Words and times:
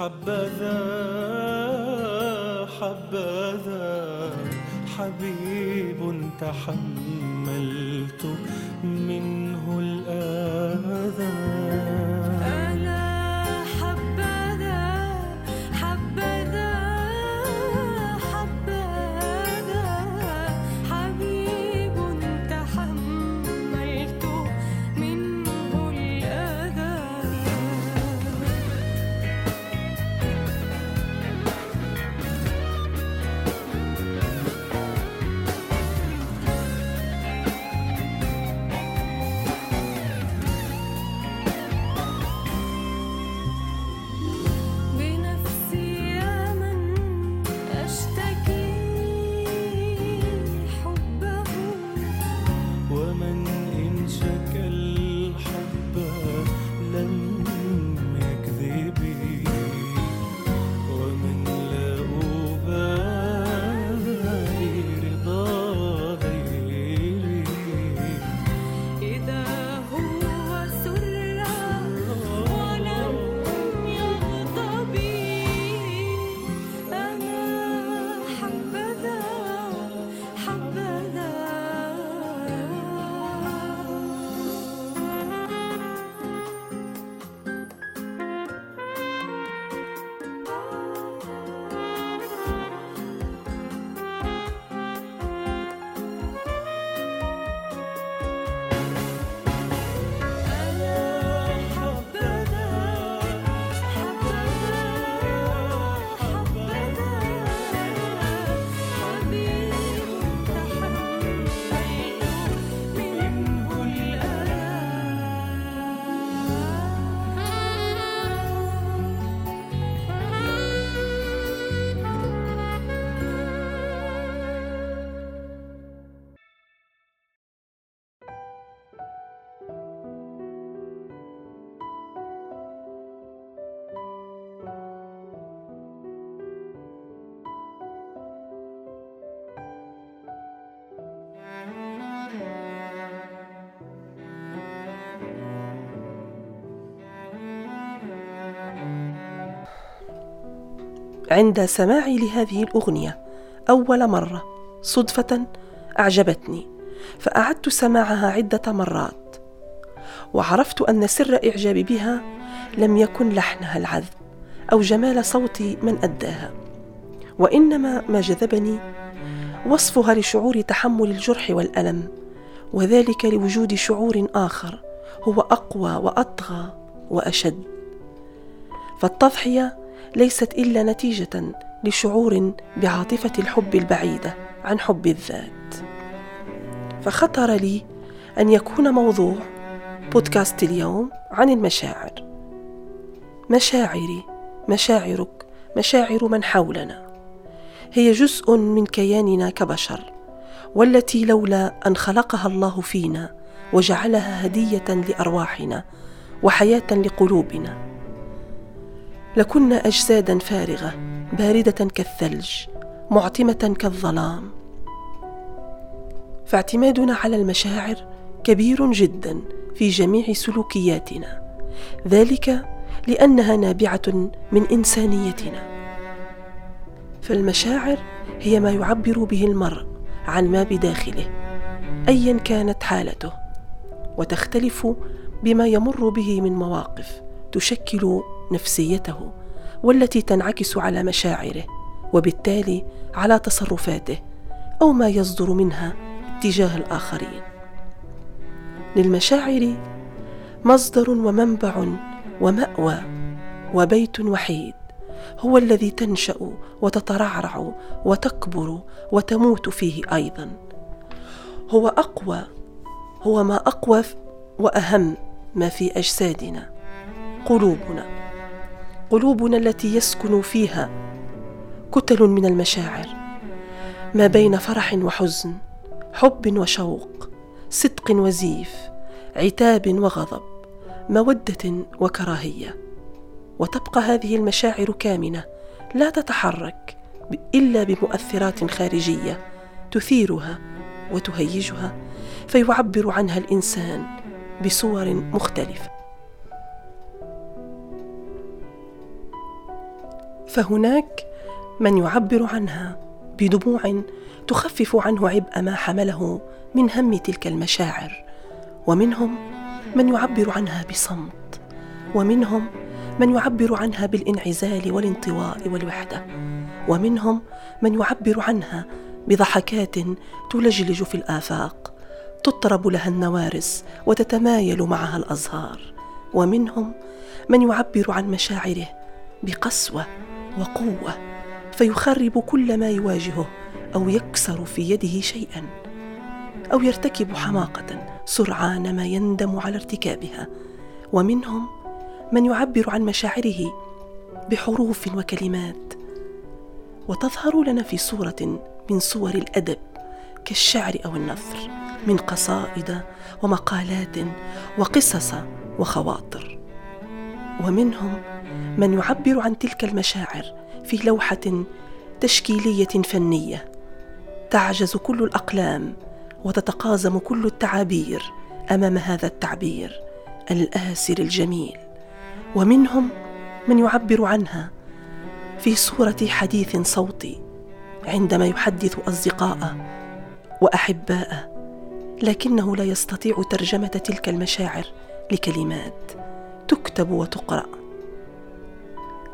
حبذا 0.00 0.78
حبذا. 2.80 4.30
حبيب 4.96 6.00
تحملت 6.40 8.22
عند 151.30 151.64
سماعي 151.64 152.16
لهذه 152.16 152.62
الأغنية. 152.62 153.18
أول 153.70 154.08
مرة 154.08 154.44
صدفة 154.82 155.40
أعجبتني 155.98 156.66
فأعدت 157.18 157.68
سماعها 157.68 158.30
عدة 158.30 158.72
مرات 158.72 159.36
وعرفت 160.34 160.82
أن 160.82 161.06
سر 161.06 161.40
إعجابي 161.44 161.82
بها 161.82 162.20
لم 162.78 162.96
يكن 162.96 163.28
لحنها 163.28 163.78
العذب 163.78 164.08
أو 164.72 164.80
جمال 164.80 165.24
صوت 165.24 165.62
من 165.62 165.98
أداها. 166.02 166.50
وإنما 167.38 168.02
ما 168.08 168.20
جذبني 168.20 168.78
وصفها 169.66 170.14
لشعور 170.14 170.60
تحمل 170.60 171.10
الجرح 171.10 171.50
والألم 171.50 172.08
وذلك 172.72 173.24
لوجود 173.24 173.74
شعور 173.74 174.26
آخر 174.34 174.80
هو 175.22 175.40
أقوى 175.40 175.96
وأطغى 175.96 176.72
وأشد. 177.10 177.62
فالتضحية 179.00 179.79
ليست 180.16 180.54
إلا 180.54 180.82
نتيجة 180.82 181.52
لشعور 181.84 182.52
بعاطفة 182.76 183.32
الحب 183.38 183.74
البعيدة 183.74 184.34
عن 184.64 184.80
حب 184.80 185.06
الذات. 185.06 185.74
فخطر 187.02 187.50
لي 187.54 187.84
أن 188.38 188.48
يكون 188.48 188.90
موضوع 188.90 189.34
بودكاست 190.12 190.62
اليوم 190.62 191.10
عن 191.30 191.50
المشاعر. 191.50 192.12
مشاعري 193.50 194.24
مشاعرك 194.68 195.46
مشاعر 195.76 196.28
من 196.28 196.44
حولنا 196.44 197.06
هي 197.92 198.12
جزء 198.12 198.56
من 198.56 198.86
كياننا 198.86 199.50
كبشر 199.50 200.12
والتي 200.74 201.24
لولا 201.24 201.74
أن 201.86 201.96
خلقها 201.96 202.46
الله 202.46 202.80
فينا 202.80 203.34
وجعلها 203.72 204.46
هدية 204.46 204.84
لأرواحنا 205.08 205.84
وحياة 206.42 206.92
لقلوبنا. 206.92 207.89
لكنا 209.36 209.86
أجسادا 209.86 210.38
فارغة 210.38 210.94
باردة 211.38 211.84
كالثلج 211.94 212.50
معتمة 213.10 213.74
كالظلام. 213.78 214.50
فاعتمادنا 216.46 217.14
على 217.14 217.36
المشاعر 217.36 217.96
كبير 218.44 218.92
جدا 218.92 219.40
في 219.74 219.88
جميع 219.88 220.32
سلوكياتنا. 220.32 221.42
ذلك 222.08 222.66
لأنها 223.06 223.56
نابعة 223.56 224.30
من 224.52 224.66
إنسانيتنا. 224.72 225.62
فالمشاعر 227.22 227.98
هي 228.40 228.60
ما 228.60 228.70
يعبر 228.70 229.24
به 229.24 229.44
المرء 229.44 229.86
عن 230.26 230.46
ما 230.46 230.62
بداخله 230.62 231.30
ايا 232.08 232.38
كانت 232.38 232.82
حالته 232.82 233.32
وتختلف 234.18 234.86
بما 235.42 235.66
يمر 235.66 236.08
به 236.08 236.40
من 236.40 236.52
مواقف 236.52 237.22
تشكل 237.52 238.22
نفسيته 238.52 239.32
والتي 239.82 240.22
تنعكس 240.22 240.78
على 240.78 241.02
مشاعره 241.02 241.64
وبالتالي 242.12 242.84
على 243.14 243.38
تصرفاته 243.38 244.18
أو 244.82 244.92
ما 244.92 245.08
يصدر 245.08 245.52
منها 245.52 245.92
تجاه 246.42 246.76
الآخرين. 246.76 247.42
للمشاعر 248.96 249.76
مصدر 250.64 251.10
ومنبع 251.10 251.86
ومأوى 252.40 253.02
وبيت 253.74 254.20
وحيد 254.20 254.74
هو 255.38 255.58
الذي 255.58 255.90
تنشأ 255.90 256.52
وتترعرع 256.82 257.74
وتكبر 258.04 258.80
وتموت 259.12 259.68
فيه 259.68 260.02
أيضا. 260.12 260.50
هو 261.70 261.88
أقوى 261.88 262.42
هو 263.22 263.44
ما 263.44 263.56
أقوى 263.56 264.02
وأهم 264.58 265.16
ما 265.54 265.68
في 265.68 265.90
أجسادنا 265.98 266.70
قلوبنا. 267.46 268.19
قلوبنا 269.10 269.56
التي 269.56 269.96
يسكن 269.96 270.40
فيها 270.40 270.90
كتل 271.92 272.22
من 272.22 272.46
المشاعر 272.46 273.06
ما 274.14 274.26
بين 274.26 274.56
فرح 274.56 274.94
وحزن 274.94 275.54
حب 276.12 276.56
وشوق 276.58 277.30
صدق 277.70 278.10
وزيف 278.10 278.74
عتاب 279.36 279.98
وغضب 279.98 280.42
مودة 281.08 281.74
وكراهية. 282.00 282.76
وتبقى 283.58 284.00
هذه 284.00 284.36
المشاعر 284.36 284.92
كامنة 284.98 285.44
لا 285.94 286.10
تتحرك 286.10 286.96
إلا 287.54 287.82
بمؤثرات 287.82 288.70
خارجية 288.70 289.40
تثيرها 289.90 290.58
وتهيجها 291.12 291.96
فيعبر 292.48 293.10
عنها 293.10 293.38
الإنسان 293.38 294.06
بصور 294.64 295.14
مختلفة. 295.14 295.99
فهناك 300.50 301.26
من 301.80 301.98
يعبر 301.98 302.46
عنها 302.52 302.98
بدموع 303.38 304.02
تخفف 304.48 304.96
عنه 304.96 305.28
عبء 305.28 305.60
ما 305.60 305.74
حمله 305.74 306.40
من 306.74 306.90
هم 306.90 307.16
تلك 307.16 307.46
المشاعر. 307.46 308.24
ومنهم 308.86 309.38
من 309.96 310.08
يعبر 310.08 310.50
عنها 310.50 310.84
بصمت. 310.90 311.60
ومنهم 312.14 312.66
من 313.20 313.34
يعبر 313.34 313.76
عنها 313.76 314.06
بالانعزال 314.06 314.92
والانطواء 314.92 315.68
والوحدة. 315.68 316.26
ومنهم 316.88 317.42
من 317.82 318.00
يعبر 318.00 318.40
عنها 318.40 318.84
بضحكات 319.28 319.96
تلجلج 320.50 321.02
في 321.02 321.14
الآفاق. 321.14 321.94
تطرب 322.44 322.86
لها 322.86 323.08
النوارس 323.08 323.84
وتتمايل 324.06 324.82
معها 324.82 325.16
الأزهار. 325.16 325.80
ومنهم 326.34 326.92
من 327.48 327.62
يعبر 327.62 328.04
عن 328.08 328.30
مشاعره 328.30 328.88
بقسوة 329.42 330.06
وقوة 330.58 331.14
فيخرب 331.72 332.38
كل 332.38 332.78
ما 332.78 332.90
يواجهه 332.90 333.46
أو 333.94 334.08
يكسر 334.08 334.64
في 334.64 334.90
يده 334.90 335.20
شيئا 335.20 335.62
أو 336.72 336.80
يرتكب 336.80 337.34
حماقة 337.34 338.20
سرعان 338.24 338.96
ما 338.96 339.04
يندم 339.04 339.58
على 339.58 339.76
ارتكابها. 339.76 340.46
ومنهم 341.12 341.66
من 342.32 342.46
يعبر 342.46 342.90
عن 342.90 343.02
مشاعره 343.02 343.72
بحروف 344.50 345.16
وكلمات. 345.16 345.94
وتظهر 347.08 347.64
لنا 347.64 347.82
في 347.82 347.96
صورة 347.96 348.60
من 348.90 348.98
صور 348.98 349.34
الأدب 349.34 349.78
كالشعر 350.44 350.98
أو 351.04 351.16
النثر 351.16 351.70
من 352.06 352.16
قصائد 352.16 353.00
ومقالات 353.42 354.16
وقصص 354.78 355.34
وخواطر. 355.78 356.58
ومنهم 357.64 358.22
من 358.78 358.94
يعبر 358.94 359.40
عن 359.40 359.58
تلك 359.58 359.84
المشاعر 359.84 360.44
في 360.84 360.96
لوحة 360.96 361.64
تشكيلية 362.20 363.02
فنية. 363.04 363.64
تعجز 364.50 364.96
كل 364.96 365.22
الأقلام 365.22 365.92
وتتقازم 366.44 367.18
كل 367.18 367.46
التعابير 367.46 368.22
أمام 368.70 368.98
هذا 368.98 369.26
التعبير 369.26 370.00
الآسر 370.50 371.18
الجميل. 371.18 371.76
ومنهم 372.56 373.08
من 373.68 373.78
يعبر 373.78 374.24
عنها 374.24 374.70
في 375.58 375.74
صورة 375.74 376.16
حديث 376.26 376.76
صوتي 376.76 377.40
عندما 378.06 378.46
يحدث 378.46 379.08
أصدقاءه 379.08 379.76
وأحباءه 380.60 381.50
لكنه 382.22 382.76
لا 382.76 382.84
يستطيع 382.84 383.42
ترجمة 383.50 383.88
تلك 383.88 384.28
المشاعر 384.28 384.84
لكلمات 385.32 386.12
تكتب 386.68 387.10
وتقرأ. 387.10 387.79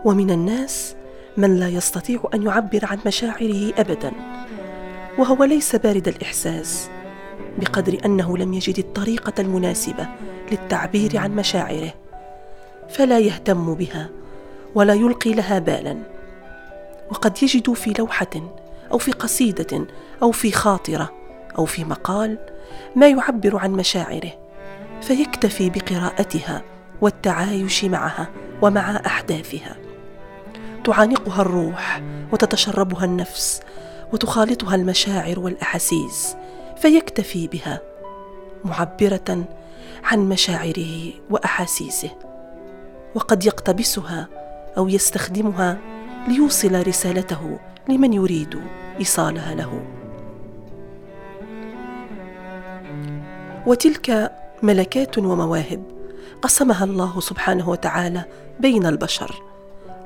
ومن 0.06 0.30
الناس 0.30 0.94
من 1.36 1.56
لا 1.56 1.68
يستطيع 1.68 2.20
أن 2.34 2.42
يعبر 2.42 2.80
عن 2.82 2.98
مشاعره 3.06 3.72
ابدا 3.78 4.12
وهو 5.18 5.44
ليس 5.44 5.76
بارد 5.76 6.08
الإحساس 6.08 6.90
بقدر 7.58 7.98
أنه 8.04 8.38
لم 8.38 8.54
يجد 8.54 8.78
الطريقة 8.78 9.32
المناسبة 9.38 10.08
للتعبير 10.50 11.18
عن 11.18 11.36
مشاعره 11.36 11.94
فلا 12.88 13.18
يهتم 13.18 13.74
بها 13.74 14.08
ولا 14.74 14.94
يلقي 14.94 15.32
لها 15.32 15.58
بالا 15.58 15.98
وقد 17.10 17.42
يجد 17.42 17.72
في 17.72 17.94
لوحة 17.98 18.52
أو 18.92 18.98
في 18.98 19.12
قصيدة 19.12 19.86
أو 20.22 20.30
في 20.30 20.52
خاطرة 20.52 21.12
أو 21.58 21.64
في 21.64 21.84
مقال 21.84 22.38
ما 22.96 23.08
يعبر 23.08 23.56
عن 23.56 23.72
مشاعره 23.72 24.32
فيكتفي 25.02 25.70
بقراءتها 25.70 26.62
والتعايش 27.00 27.84
معها 27.84 28.28
ومع 28.62 28.96
أحداثها. 29.06 29.85
تعانقها 30.86 31.40
الروح 31.42 32.02
وتتشربها 32.32 33.04
النفس 33.04 33.60
وتخالطها 34.12 34.74
المشاعر 34.74 35.40
والأحاسيس 35.40 36.36
فيكتفي 36.76 37.46
بها 37.46 37.80
معبرة 38.64 39.44
عن 40.04 40.28
مشاعره 40.28 41.12
وأحاسيسه 41.30 42.10
وقد 43.14 43.46
يقتبسها 43.46 44.28
أو 44.78 44.88
يستخدمها 44.88 45.78
ليوصل 46.28 46.86
رسالته 46.86 47.58
لمن 47.88 48.12
يريد 48.12 48.60
إيصالها 48.98 49.54
له. 49.54 49.86
وتلك 53.66 54.32
ملكات 54.62 55.18
ومواهب 55.18 55.82
قسمها 56.42 56.84
الله 56.84 57.20
سبحانه 57.20 57.68
وتعالى 57.68 58.24
بين 58.60 58.86
البشر. 58.86 59.45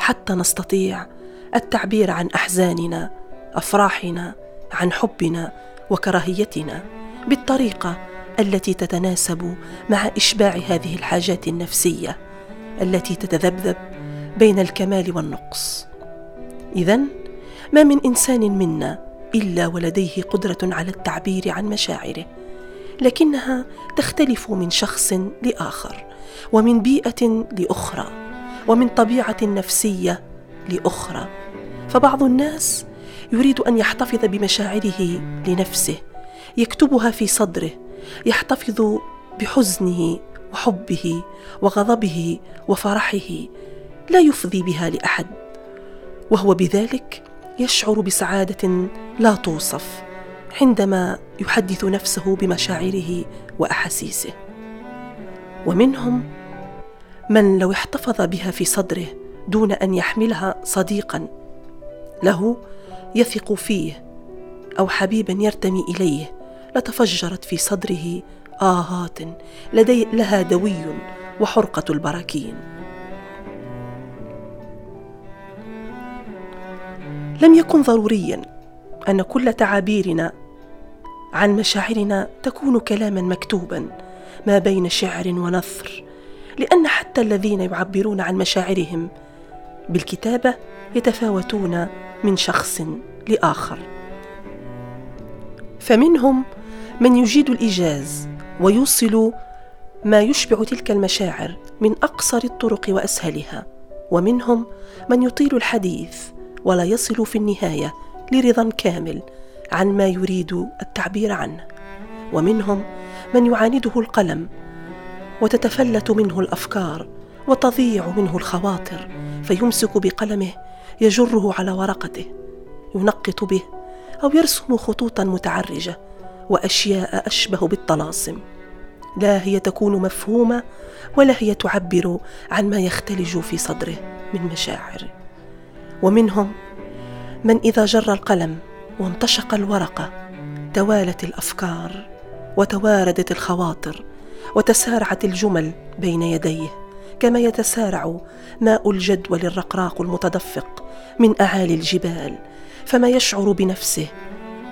حتى 0.01 0.33
نستطيع 0.33 1.07
التعبير 1.55 2.11
عن 2.11 2.29
أحزاننا 2.35 3.11
أفراحنا 3.55 4.35
عن 4.73 4.93
حبنا 4.93 5.53
وكراهيتنا 5.91 6.83
بالطريقة 7.29 7.97
التي 8.39 8.75
تتناسب 8.75 9.55
مع 9.91 10.11
إشباع 10.17 10.61
هذه 10.69 10.95
الحاجات 10.95 11.49
النفسية 11.49 12.17
التي 12.83 13.15
تتذبذب 13.15 13.77
بين 14.39 14.59
الكمال 14.59 15.17
والنقص. 15.17 15.87
اذا 16.77 17.01
ما 17.73 17.83
من 17.83 18.01
إنسان 18.05 18.41
منا 18.41 18.99
إلا 19.35 19.67
ولديه 19.67 20.23
قدرة 20.23 20.59
على 20.63 20.91
التعبير 20.91 21.51
عن 21.51 21.65
مشاعره 21.65 22.25
لكنها 23.01 23.65
تختلف 23.97 24.51
من 24.51 24.71
شخص 24.71 25.13
لآخر 25.43 26.05
ومن 26.53 26.83
بيئة 26.83 27.47
لأخرى. 27.59 28.30
ومن 28.71 28.89
طبيعة 28.89 29.37
نفسية 29.43 30.23
لأخرى. 30.69 31.29
فبعض 31.89 32.23
الناس 32.23 32.87
يريد 33.33 33.61
أن 33.61 33.79
يحتفظ 33.79 34.19
بمشاعره 34.25 35.21
لنفسه 35.47 35.97
يكتبها 36.57 37.11
في 37.11 37.27
صدره 37.27 37.71
يحتفظ 38.27 38.99
بحزنه 39.41 40.19
وحبه 40.53 41.25
وغضبه 41.63 42.41
وفرحه 42.69 43.29
لا 44.11 44.21
يفضي 44.21 44.63
بها 44.63 44.91
لأحد. 44.91 45.27
وهو 46.31 46.55
بذلك 46.55 47.23
يشعر 47.59 48.01
بسعادة 48.01 48.89
لا 49.19 49.35
توصف 49.35 50.03
عندما 50.61 51.19
يحدث 51.41 51.85
نفسه 51.85 52.37
بمشاعره 52.37 53.25
وأحاسيسه. 53.59 54.31
ومنهم 55.67 56.23
من 57.31 57.59
لو 57.59 57.73
احتفظ 57.73 58.23
بها 58.23 58.51
في 58.51 58.65
صدره 58.65 59.07
دون 59.49 59.73
أن 59.73 59.95
يحملها 59.95 60.55
صديقا 60.65 61.29
له 62.23 62.57
يثق 63.15 63.53
فيه 63.53 64.05
أو 64.79 64.89
حبيبا 64.89 65.37
يرتمي 65.45 65.85
إليه 65.89 66.33
لتفجرت 66.77 67.45
في 67.45 67.57
صدره 67.57 68.23
آهات 68.63 69.19
لدي 69.73 70.05
لها 70.13 70.43
دوي 70.43 70.75
وحرقة 71.41 71.93
البراكين. 71.93 72.55
لم 77.43 77.55
يكن 77.55 77.83
ضروريا 77.83 78.43
أن 79.09 79.23
كل 79.23 79.53
تعابيرنا 79.53 80.33
عن 81.33 81.57
مشاعرنا 81.57 82.29
تكون 82.43 82.79
كلاما 82.79 83.23
مكتوبا 83.23 83.87
ما 84.47 84.59
بين 84.59 84.89
شعر 84.89 85.29
ونثر. 85.29 86.10
لأن 86.59 86.87
حتى 86.87 87.21
الذين 87.21 87.61
يعبرون 87.61 88.21
عن 88.21 88.35
مشاعرهم 88.35 89.09
بالكتابة 89.89 90.55
يتفاوتون 90.95 91.87
من 92.25 92.37
شخص 92.37 92.83
لآخر. 93.29 93.79
فمنهم 95.81 96.45
من 97.01 97.17
يجيد 97.17 97.51
الإيجاز 97.51 98.29
ويوصل 98.61 99.33
ما 100.05 100.21
يشبع 100.21 100.65
تلك 100.65 100.91
المشاعر 100.91 101.57
من 101.81 101.93
أقصر 101.93 102.41
الطرق 102.45 102.87
وأسهلها. 102.89 103.67
ومنهم 104.11 104.67
من 105.11 105.23
يطيل 105.23 105.57
الحديث 105.57 106.29
ولا 106.65 106.85
يصل 106.85 107.27
في 107.27 107.39
النهاية 107.39 107.95
لرضا 108.33 108.71
كامل 108.79 109.23
عن 109.73 109.87
ما 109.87 110.09
يريد 110.09 110.67
التعبير 110.83 111.33
عنه. 111.33 111.67
ومنهم 112.33 112.83
من 113.35 113.47
يعانده 113.47 113.93
القلم 113.97 114.49
وتتفلت 115.41 116.11
منه 116.11 116.41
الأفكار 116.41 117.07
وتضيع 117.49 118.09
منه 118.17 118.37
الخواطر 118.37 119.09
فيمسك 119.43 119.99
بقلمه 119.99 120.53
يجره 121.01 121.55
على 121.59 121.71
ورقته 121.71 122.25
ينقط 122.95 123.45
به 123.45 123.63
أو 124.23 124.31
يرسم 124.35 124.77
خطوطا 124.77 125.25
متعرجة 125.25 125.99
وأشياء 126.51 127.27
أشبه 127.27 127.69
بالطلاسم. 127.69 128.39
لا 129.17 129.43
هي 129.43 129.61
تكون 129.61 129.93
مفهومة 130.03 130.63
ولا 131.17 131.35
هي 131.39 131.55
تعبر 131.55 132.19
عن 132.51 132.71
ما 132.71 132.79
يختلج 132.79 133.39
في 133.39 133.57
صدره 133.57 133.95
من 134.35 134.41
مشاعر. 134.43 135.11
ومنهم 136.03 136.53
من 137.45 137.59
إذا 137.59 137.85
جر 137.85 138.13
القلم 138.13 138.59
وامتشق 139.01 139.55
الورقة 139.55 140.11
توالت 140.75 141.25
الأفكار 141.25 142.09
وتواردت 142.57 143.31
الخواطر 143.33 144.05
وتسارعت 144.55 145.25
الجمل 145.25 145.71
بين 145.99 146.23
يديه 146.23 146.69
كما 147.21 147.39
يتسارع 147.39 148.21
ماء 148.61 148.91
الجدول 148.91 149.41
الرقراق 149.41 150.01
المتدفق 150.01 150.85
من 151.19 151.35
أعالي 151.41 151.75
الجبال 151.75 152.39
فما 152.87 153.09
يشعر 153.09 153.53
بنفسه 153.53 154.07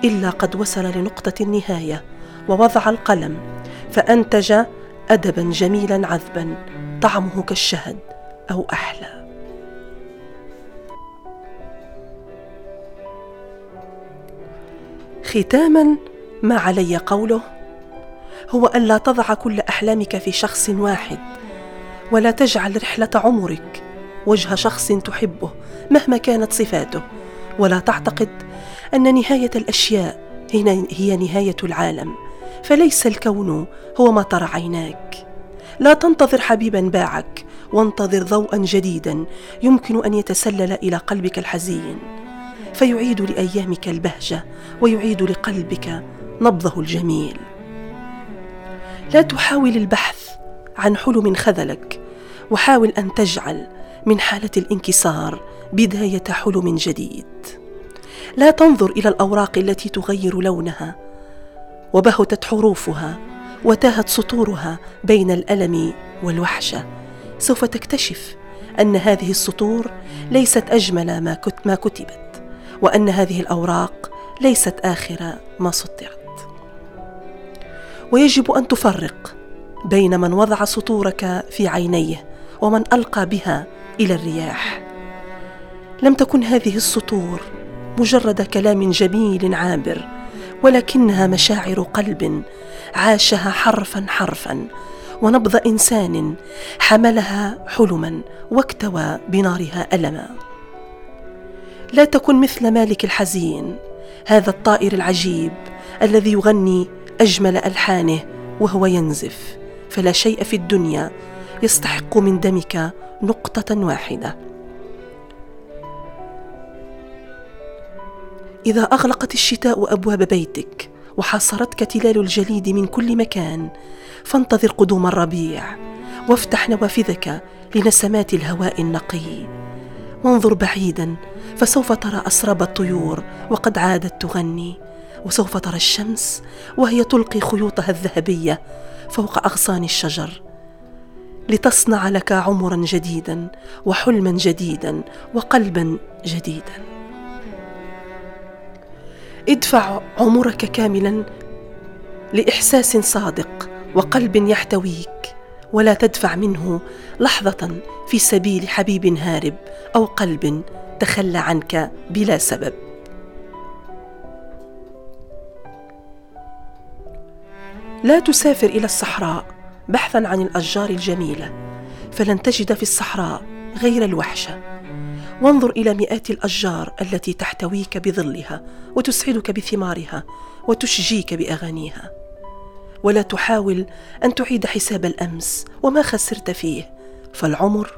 إلا 0.03 0.29
قد 0.29 0.55
وصل 0.55 0.85
لنقطة 0.85 1.43
النهاية 1.43 2.03
ووضع 2.49 2.89
القلم 2.89 3.37
فأنتج 3.91 4.53
ادبا 5.09 5.51
جميلا 5.51 6.07
عذبا 6.07 6.55
طعمه 7.01 7.41
كالشهد 7.41 7.97
أو 8.51 8.67
أحلى. 8.73 9.19
ختاما 15.23 15.97
ما 16.43 16.57
علي 16.57 16.97
قوله؟ 16.97 17.58
هو 18.49 18.65
الا 18.75 18.97
تضع 18.97 19.33
كل 19.33 19.59
أحلامك 19.59 20.17
في 20.17 20.31
شخص 20.31 20.69
واحد 20.69 21.19
ولا 22.11 22.31
تجعل 22.31 22.83
رحلة 22.83 23.09
عمرك 23.15 23.83
وجه 24.25 24.55
شخص 24.55 24.87
تحبه 24.87 25.51
مهما 25.91 26.17
كانت 26.17 26.53
صفاته 26.53 27.01
ولا 27.59 27.79
تعتقد 27.79 28.29
أن 28.93 29.13
نهاية 29.15 29.51
الأشياء 29.55 30.19
هي 30.91 31.17
نهاية 31.17 31.55
العالم 31.63 32.15
فليس 32.63 33.07
الكون 33.07 33.65
هو 33.97 34.11
ما 34.11 34.21
ترى 34.21 34.45
عيناك. 34.53 35.27
لا 35.79 35.93
تنتظر 35.93 36.41
حبيبا 36.41 36.81
باعك 36.81 37.45
وانتظر 37.73 38.23
ضوءا 38.23 38.57
جديدا 38.57 39.25
يمكن 39.63 40.05
أن 40.05 40.13
يتسلل 40.13 40.71
إلى 40.71 40.97
قلبك 40.97 41.39
الحزين. 41.39 41.97
فيعيد 42.73 43.21
لأيامك 43.21 43.87
البهجة 43.87 44.45
ويعيد 44.81 45.21
لقلبك 45.21 46.03
نبضه 46.41 46.79
الجميل. 46.79 47.39
لا 49.13 49.21
تحاول 49.21 49.69
البحث 49.69 50.29
عن 50.77 50.97
حلم 50.97 51.35
خذلك 51.35 52.01
وحاول 52.51 52.89
أن 52.89 53.13
تجعل 53.13 53.67
من 54.05 54.19
حالة 54.19 54.49
الانكسار 54.57 55.41
بداية 55.73 56.23
حلم 56.29 56.75
جديد. 56.75 57.25
لا 58.37 58.51
تنظر 58.51 58.91
إلى 58.91 59.09
الأوراق 59.09 59.57
التي 59.57 59.89
تغير 59.89 60.41
لونها 60.41 60.95
وبهتت 61.93 62.45
حروفها 62.45 63.19
وتاهت 63.65 64.09
سطورها 64.09 64.79
بين 65.03 65.31
الألم 65.31 65.93
والوحشة. 66.23 66.85
سوف 67.39 67.65
تكتشف 67.65 68.35
أن 68.79 68.95
هذه 68.95 69.31
السطور 69.31 69.91
ليست 70.31 70.63
أجمل 70.69 71.23
ما 71.65 71.75
كتبت 71.75 72.43
وأن 72.81 73.09
هذه 73.09 73.41
الأوراق 73.41 74.11
ليست 74.41 74.75
آخر 74.83 75.33
ما 75.59 75.71
سطرت. 75.71 76.18
ويجب 78.11 78.51
أن 78.51 78.67
تفرق 78.67 79.35
بين 79.85 80.19
من 80.19 80.33
وضع 80.33 80.65
سطورك 80.65 81.45
في 81.49 81.67
عينيه 81.67 82.25
ومن 82.61 82.83
ألقى 82.93 83.25
بها 83.25 83.67
إلى 83.99 84.13
الرياح. 84.15 84.81
لم 86.01 86.13
تكن 86.13 86.43
هذه 86.43 86.75
السطور 86.75 87.41
مجرد 87.99 88.41
كلام 88.41 88.91
جميل 88.91 89.53
عابر 89.53 90.07
ولكنها 90.63 91.27
مشاعر 91.27 91.81
قلب 91.81 92.43
عاشها 92.95 93.49
حرفا 93.49 94.05
حرفا 94.07 94.67
ونبض 95.21 95.55
إنسان 95.55 96.35
حملها 96.79 97.65
حلما 97.67 98.21
واكتوى 98.51 99.19
بنارها 99.29 99.87
ألما. 99.93 100.29
لا 101.93 102.05
تكن 102.05 102.41
مثل 102.41 102.71
مالك 102.71 103.05
الحزين 103.05 103.75
هذا 104.25 104.49
الطائر 104.49 104.93
العجيب 104.93 105.51
الذي 106.01 106.31
يغني 106.31 106.87
أجمل 107.21 107.57
ألحانه 107.57 108.19
وهو 108.59 108.85
ينزف 108.85 109.57
فلا 109.89 110.11
شيء 110.11 110.43
في 110.43 110.55
الدنيا 110.55 111.11
يستحق 111.63 112.17
من 112.17 112.39
دمك 112.39 112.93
نقطة 113.21 113.77
واحدة. 113.77 114.37
إذا 118.65 118.81
أغلقت 118.81 119.33
الشتاء 119.33 119.93
أبواب 119.93 120.23
بيتك 120.23 120.89
وحاصرتك 121.17 121.79
تلال 121.79 122.19
الجليد 122.19 122.69
من 122.69 122.85
كل 122.85 123.15
مكان 123.15 123.69
فانتظر 124.23 124.71
قدوم 124.71 125.07
الربيع 125.07 125.63
وافتح 126.29 126.69
نوافذك 126.69 127.43
لنسمات 127.75 128.33
الهواء 128.33 128.81
النقي. 128.81 129.47
وانظر 130.23 130.53
بعيدا 130.53 131.15
فسوف 131.57 131.91
ترى 131.91 132.23
أسراب 132.27 132.61
الطيور 132.61 133.23
وقد 133.49 133.77
عادت 133.77 134.21
تغني. 134.21 134.88
وسوف 135.25 135.57
ترى 135.57 135.75
الشمس 135.75 136.43
وهي 136.77 137.03
تلقي 137.03 137.39
خيوطها 137.39 137.89
الذهبية 137.89 138.61
فوق 139.09 139.45
أغصان 139.45 139.83
الشجر. 139.83 140.41
لتصنع 141.49 142.09
لك 142.09 142.31
عمرا 142.31 142.75
جديدا 142.75 143.47
وحلما 143.85 144.31
جديدا 144.31 145.01
وقلبا 145.33 145.97
جديدا. 146.25 146.83
ادفع 149.49 150.01
عمرك 150.17 150.57
كاملا 150.57 151.23
لإحساس 152.33 152.97
صادق 152.97 153.69
وقلب 153.95 154.35
يحتويك 154.35 155.35
ولا 155.73 155.93
تدفع 155.93 156.35
منه 156.35 156.79
لحظة 157.19 157.71
في 158.07 158.19
سبيل 158.19 158.69
حبيب 158.69 159.05
هارب 159.17 159.55
أو 159.95 160.05
قلب 160.05 160.63
تخلى 160.99 161.37
عنك 161.37 161.91
بلا 162.09 162.37
سبب. 162.37 162.88
لا 168.03 168.19
تسافر 168.19 168.67
إلى 168.67 168.85
الصحراء 168.85 169.45
بحثا 169.89 170.17
عن 170.17 170.41
الأشجار 170.41 170.89
الجميلة 170.89 171.53
فلن 172.11 172.41
تجد 172.41 172.73
في 172.73 172.81
الصحراء 172.81 173.41
غير 173.81 174.05
الوحشة. 174.05 174.59
وانظر 175.41 175.69
إلى 175.69 175.93
مئات 175.93 176.29
الأشجار 176.29 176.93
التي 177.01 177.33
تحتويك 177.33 177.97
بظلها 177.97 178.61
وتسعدك 178.95 179.51
بثمارها 179.51 180.23
وتشجيك 180.67 181.33
بأغانيها. 181.33 182.11
ولا 183.03 183.21
تحاول 183.21 183.85
أن 184.23 184.35
تعيد 184.35 184.65
حساب 184.65 185.05
الأمس 185.05 185.65
وما 185.83 186.01
خسرت 186.01 186.51
فيه 186.51 186.91
فالعمر 187.33 187.91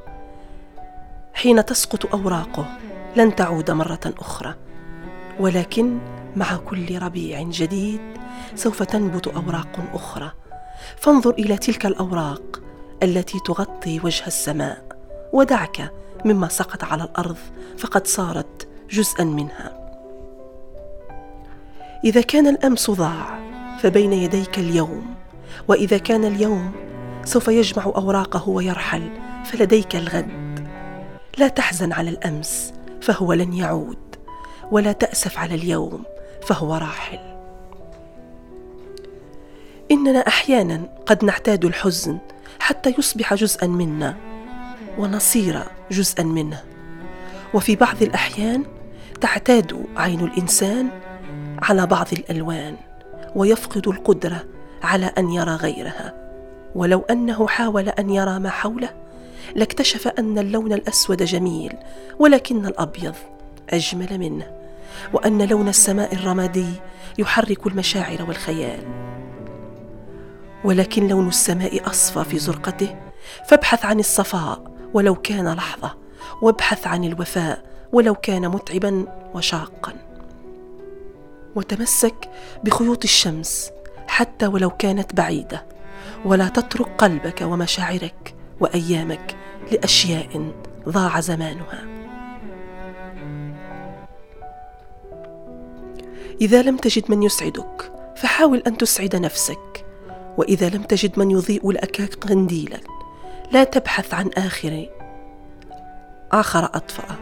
حين 1.34 1.66
تسقط 1.66 2.16
أوراقه 2.16 2.78
لن 3.16 3.36
تعود 3.36 3.72
مرة 3.72 4.14
أخرى. 4.20 4.56
ولكن 5.40 6.00
مع 6.36 6.58
كل 6.58 7.02
ربيع 7.02 7.42
جديد 7.42 8.02
سوف 8.56 8.84
تنبت 8.84 9.28
أوراق 9.28 9.80
أخرى. 9.94 10.32
فانظر 10.98 11.30
إلى 11.30 11.58
تلك 11.58 11.86
الأوراق 11.86 12.62
التي 13.04 13.40
تغطي 13.46 14.00
وجه 14.04 14.28
السماء 14.28 14.84
ودعك 15.34 15.92
مما 16.26 16.48
سقط 16.48 16.84
على 16.84 17.04
الأرض 17.04 17.38
فقد 17.78 18.08
صارت 18.08 18.68
جزءا 18.90 19.24
منها. 19.24 19.82
إذا 22.04 22.22
كان 22.22 22.48
الأمس 22.48 22.92
ضاع 22.92 23.40
فبين 23.80 24.14
يديك 24.14 24.60
اليوم. 24.60 25.16
وإذا 25.68 25.98
كان 25.98 26.26
اليوم 26.26 26.72
سوف 27.26 27.48
يجمع 27.48 27.86
أوراقه 27.86 28.50
ويرحل 28.50 29.10
فلديك 29.46 29.96
الغد. 29.96 30.68
لا 31.38 31.48
تحزن 31.48 31.94
على 31.94 32.10
الأمس 32.10 32.74
فهو 33.02 33.34
لن 33.34 33.54
يعود. 33.54 34.16
ولا 34.72 34.92
تأسف 34.92 35.38
على 35.38 35.56
اليوم 35.56 36.04
فهو 36.48 36.76
راحل. 36.76 37.31
إننا 39.92 40.20
أحيانا 40.20 40.82
قد 41.06 41.26
نعتاد 41.26 41.66
الحزن 41.66 42.18
حتى 42.60 42.94
يصبح 43.00 43.34
جزءا 43.34 43.68
منا 43.68 44.18
ونصير 44.98 45.64
جزءا 45.92 46.24
منه. 46.24 46.64
وفي 47.54 47.76
بعض 47.76 48.02
الأحيان 48.02 48.64
تعتاد 49.22 49.86
عين 49.98 50.20
الإنسان 50.20 50.90
على 51.62 51.86
بعض 51.86 52.08
الألوان 52.14 52.76
ويفقد 53.36 53.88
القدرة 53.88 54.46
على 54.84 55.06
أن 55.06 55.30
يرى 55.30 55.52
غيرها. 55.52 56.14
ولو 56.76 57.00
أنه 57.00 57.48
حاول 57.48 57.90
أن 57.90 58.10
يرى 58.10 58.40
ما 58.40 58.50
حوله 58.50 58.90
لاكتشف 59.56 60.08
أن 60.08 60.40
اللون 60.40 60.74
الأسود 60.74 61.24
جميل 61.24 61.74
ولكن 62.20 62.66
الأبيض 62.66 63.16
أجمل 63.70 64.20
منه 64.20 64.52
وأن 65.14 65.42
لون 65.42 65.68
السماء 65.68 66.16
الرمادي 66.16 66.68
يحرك 67.18 67.68
المشاعر 67.68 68.26
والخيال. 68.28 68.80
ولكن 70.64 71.08
لون 71.08 71.28
السماء 71.28 71.90
أصفى 71.90 72.24
في 72.24 72.40
زرقته. 72.40 72.96
فابحث 73.48 73.86
عن 73.86 74.00
الصفاء 74.00 74.72
ولو 74.94 75.16
كان 75.16 75.54
لحظة 75.54 75.98
وابحث 76.42 76.88
عن 76.88 77.04
الوفاء 77.04 77.64
ولو 77.92 78.16
كان 78.16 78.50
متعبا 78.50 79.06
وشاقا. 79.34 79.94
وتمسك 81.56 82.30
بخيوط 82.64 83.04
الشمس 83.04 83.72
حتى 84.08 84.48
ولو 84.48 84.70
كانت 84.70 85.16
بعيدة. 85.16 85.66
ولا 86.26 86.48
تترك 86.48 86.88
قلبك 86.98 87.42
ومشاعرك 87.42 88.36
وأيامك 88.60 89.36
لأشياء 89.72 90.52
ضاع 90.90 91.20
زمانها. 91.20 91.86
إذا 96.42 96.62
لم 96.62 96.78
تجد 96.78 97.12
من 97.12 97.24
يسعدك 97.24 97.92
فحاول 98.16 98.64
أن 98.68 98.78
تسعد 98.78 99.16
نفسك. 99.16 99.81
وإذا 100.38 100.70
لم 100.70 100.84
تجد 100.84 101.20
من 101.20 101.32
يضيء 101.32 101.72
لك 101.72 102.16
قنديلا 102.16 102.78
لا 103.52 103.64
تبحث 103.64 104.14
عن 104.14 104.30
آخر 104.38 104.90
آخر 106.32 106.66
أطفأ. 106.66 107.16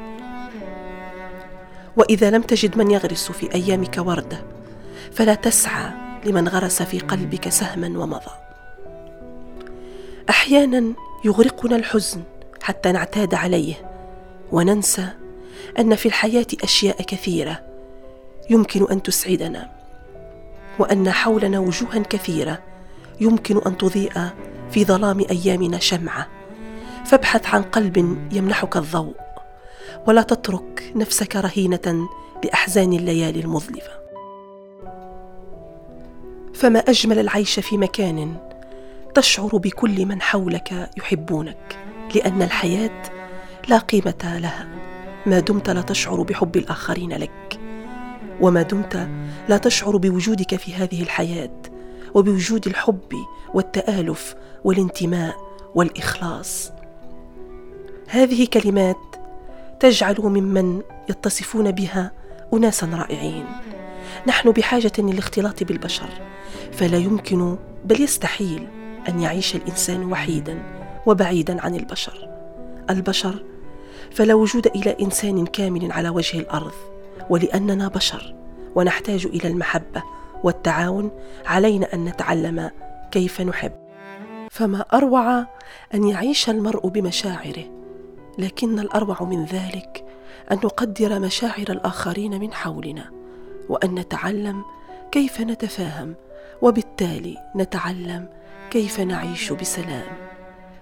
وإذا 1.97 2.29
لم 2.29 2.41
تجد 2.41 2.77
من 2.77 2.91
يغرس 2.91 3.31
في 3.31 3.53
أيامك 3.53 3.97
وردة 3.97 4.41
فلا 5.11 5.35
تسعى 5.35 5.91
لمن 6.25 6.47
غرس 6.47 6.81
في 6.81 6.99
قلبك 6.99 7.49
سهما 7.49 7.99
ومضى. 7.99 8.31
أحيانا 10.29 10.93
يغرقنا 11.25 11.75
الحزن 11.75 12.23
حتى 12.61 12.91
نعتاد 12.91 13.33
عليه 13.33 13.73
وننسى 14.51 15.07
أن 15.79 15.95
في 15.95 16.05
الحياة 16.05 16.47
أشياء 16.63 17.01
كثيرة 17.01 17.61
يمكن 18.49 18.87
أن 18.91 19.03
تسعدنا 19.03 19.69
وأن 20.79 21.11
حولنا 21.11 21.59
وجوها 21.59 21.99
كثيرة 21.99 22.68
يمكن 23.21 23.61
أن 23.67 23.77
تضيء 23.77 24.29
في 24.71 24.85
ظلام 24.85 25.25
أيامنا 25.31 25.79
شمعة. 25.79 26.27
فابحث 27.05 27.55
عن 27.55 27.61
قلب 27.61 27.97
يمنحك 28.31 28.77
الضوء 28.77 29.15
ولا 30.07 30.21
تترك 30.21 30.93
نفسك 30.95 31.35
رهينة 31.35 32.07
لأحزان 32.43 32.93
الليالي 32.93 33.39
المظلمة. 33.39 33.99
فما 36.53 36.79
أجمل 36.79 37.19
العيش 37.19 37.59
في 37.59 37.77
مكان 37.77 38.35
تشعر 39.15 39.57
بكل 39.57 40.05
من 40.05 40.21
حولك 40.21 40.89
يحبونك 40.97 41.77
لأن 42.15 42.41
الحياة 42.41 43.01
لا 43.67 43.77
قيمة 43.77 44.39
لها. 44.39 44.67
ما 45.25 45.39
دمت 45.39 45.69
لا 45.69 45.81
تشعر 45.81 46.21
بحب 46.21 46.57
الآخرين 46.57 47.13
لك 47.13 47.59
وما 48.41 48.61
دمت 48.61 49.09
لا 49.49 49.57
تشعر 49.57 49.97
بوجودك 49.97 50.55
في 50.55 50.73
هذه 50.73 51.03
الحياة. 51.03 51.61
وبوجود 52.15 52.67
الحب 52.67 53.13
والتآلف 53.53 54.35
والانتماء 54.63 55.35
والإخلاص. 55.75 56.71
هذه 58.07 58.47
كلمات 58.53 58.97
تجعل 59.79 60.15
ممن 60.19 60.81
يتصفون 61.09 61.71
بها 61.71 62.11
اناسا 62.53 62.89
رائعين. 62.93 63.45
نحن 64.27 64.51
بحاجة 64.51 64.91
للاختلاط 64.97 65.63
بالبشر 65.63 66.09
فلا 66.71 66.97
يمكن 66.97 67.57
بل 67.85 68.01
يستحيل 68.01 68.67
أن 69.09 69.19
يعيش 69.19 69.55
الإنسان 69.55 70.11
وحيدا 70.11 70.63
وبعيدا 71.05 71.61
عن 71.61 71.75
البشر. 71.75 72.29
البشر 72.89 73.43
فلا 74.11 74.33
وجود 74.33 74.67
إلى 74.67 74.95
إنسان 75.01 75.45
كامل 75.45 75.91
على 75.91 76.09
وجه 76.09 76.39
الأرض 76.39 76.73
ولأننا 77.29 77.87
بشر 77.87 78.35
ونحتاج 78.75 79.25
إلى 79.25 79.47
المحبة 79.47 80.03
والتعاون 80.43 81.11
علينا 81.45 81.93
أن 81.93 82.05
نتعلم 82.05 82.71
كيف 83.11 83.41
نحب. 83.41 83.71
فما 84.51 84.85
أروع 84.93 85.45
أن 85.93 86.03
يعيش 86.07 86.49
المرء 86.49 86.87
بمشاعره 86.87 87.63
لكن 88.37 88.79
الأروع 88.79 89.23
من 89.23 89.45
ذلك 89.45 90.05
أن 90.51 90.57
نقدر 90.57 91.19
مشاعر 91.19 91.65
الآخرين 91.69 92.39
من 92.39 92.53
حولنا 92.53 93.11
وأن 93.69 93.95
نتعلم 93.95 94.63
كيف 95.11 95.41
نتفاهم 95.41 96.15
وبالتالي 96.61 97.37
نتعلم 97.55 98.29
كيف 98.71 98.99
نعيش 98.99 99.51
بسلام. 99.53 100.07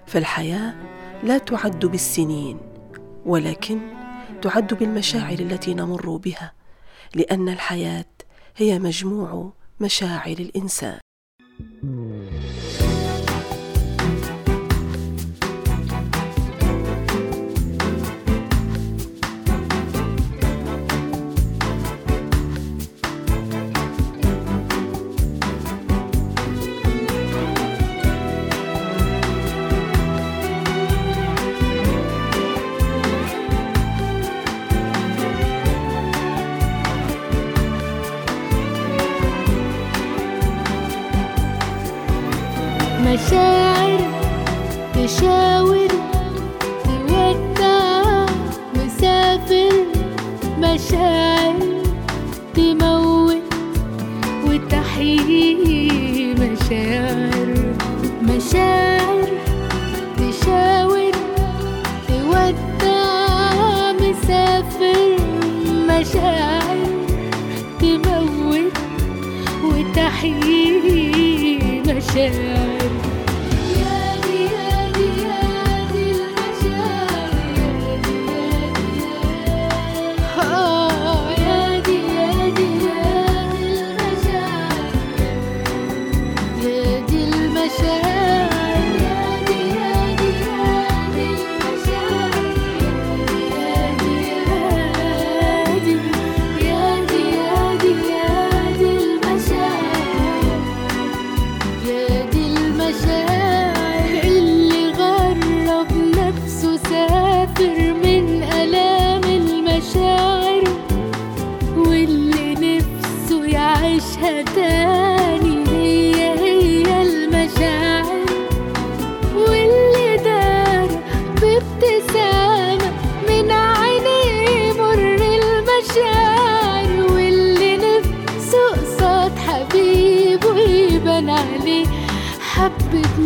فالحياة 0.06 0.74
لا 1.22 1.38
تعد 1.38 1.86
بالسنين 1.86 2.58
ولكن 3.26 3.80
تعد 4.42 4.74
بالمشاعر 4.74 5.38
التي 5.38 5.74
نمر 5.74 6.16
بها 6.16 6.52
لأن 7.14 7.48
الحياة 7.48 8.04
هي 8.60 8.78
مجموع 8.78 9.52
مشاعر 9.80 10.36
الإنسان. 10.38 11.00
وتحيي 70.08 71.58
مشاعر 71.86 72.77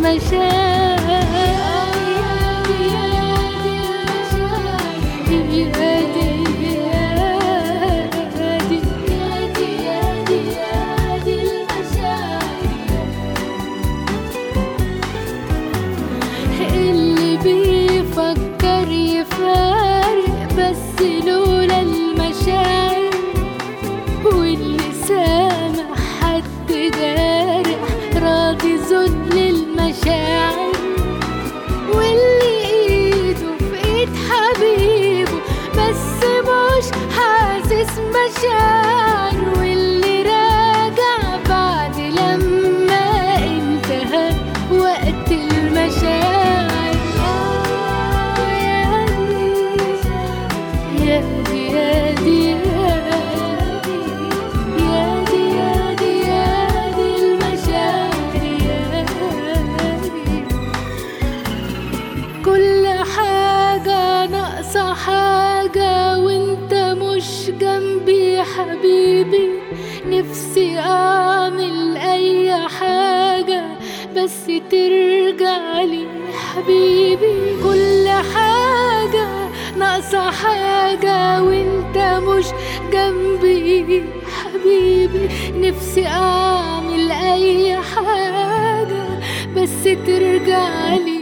حبة 0.03 0.15
مشاعر 0.15 0.62
نفسي 85.93 86.07
أعمل 86.07 87.11
أي 87.11 87.75
حاجة 87.75 89.19
بس 89.55 89.83
ترجع 89.83 90.93
لي 90.93 90.93
حبيبي 90.95 91.12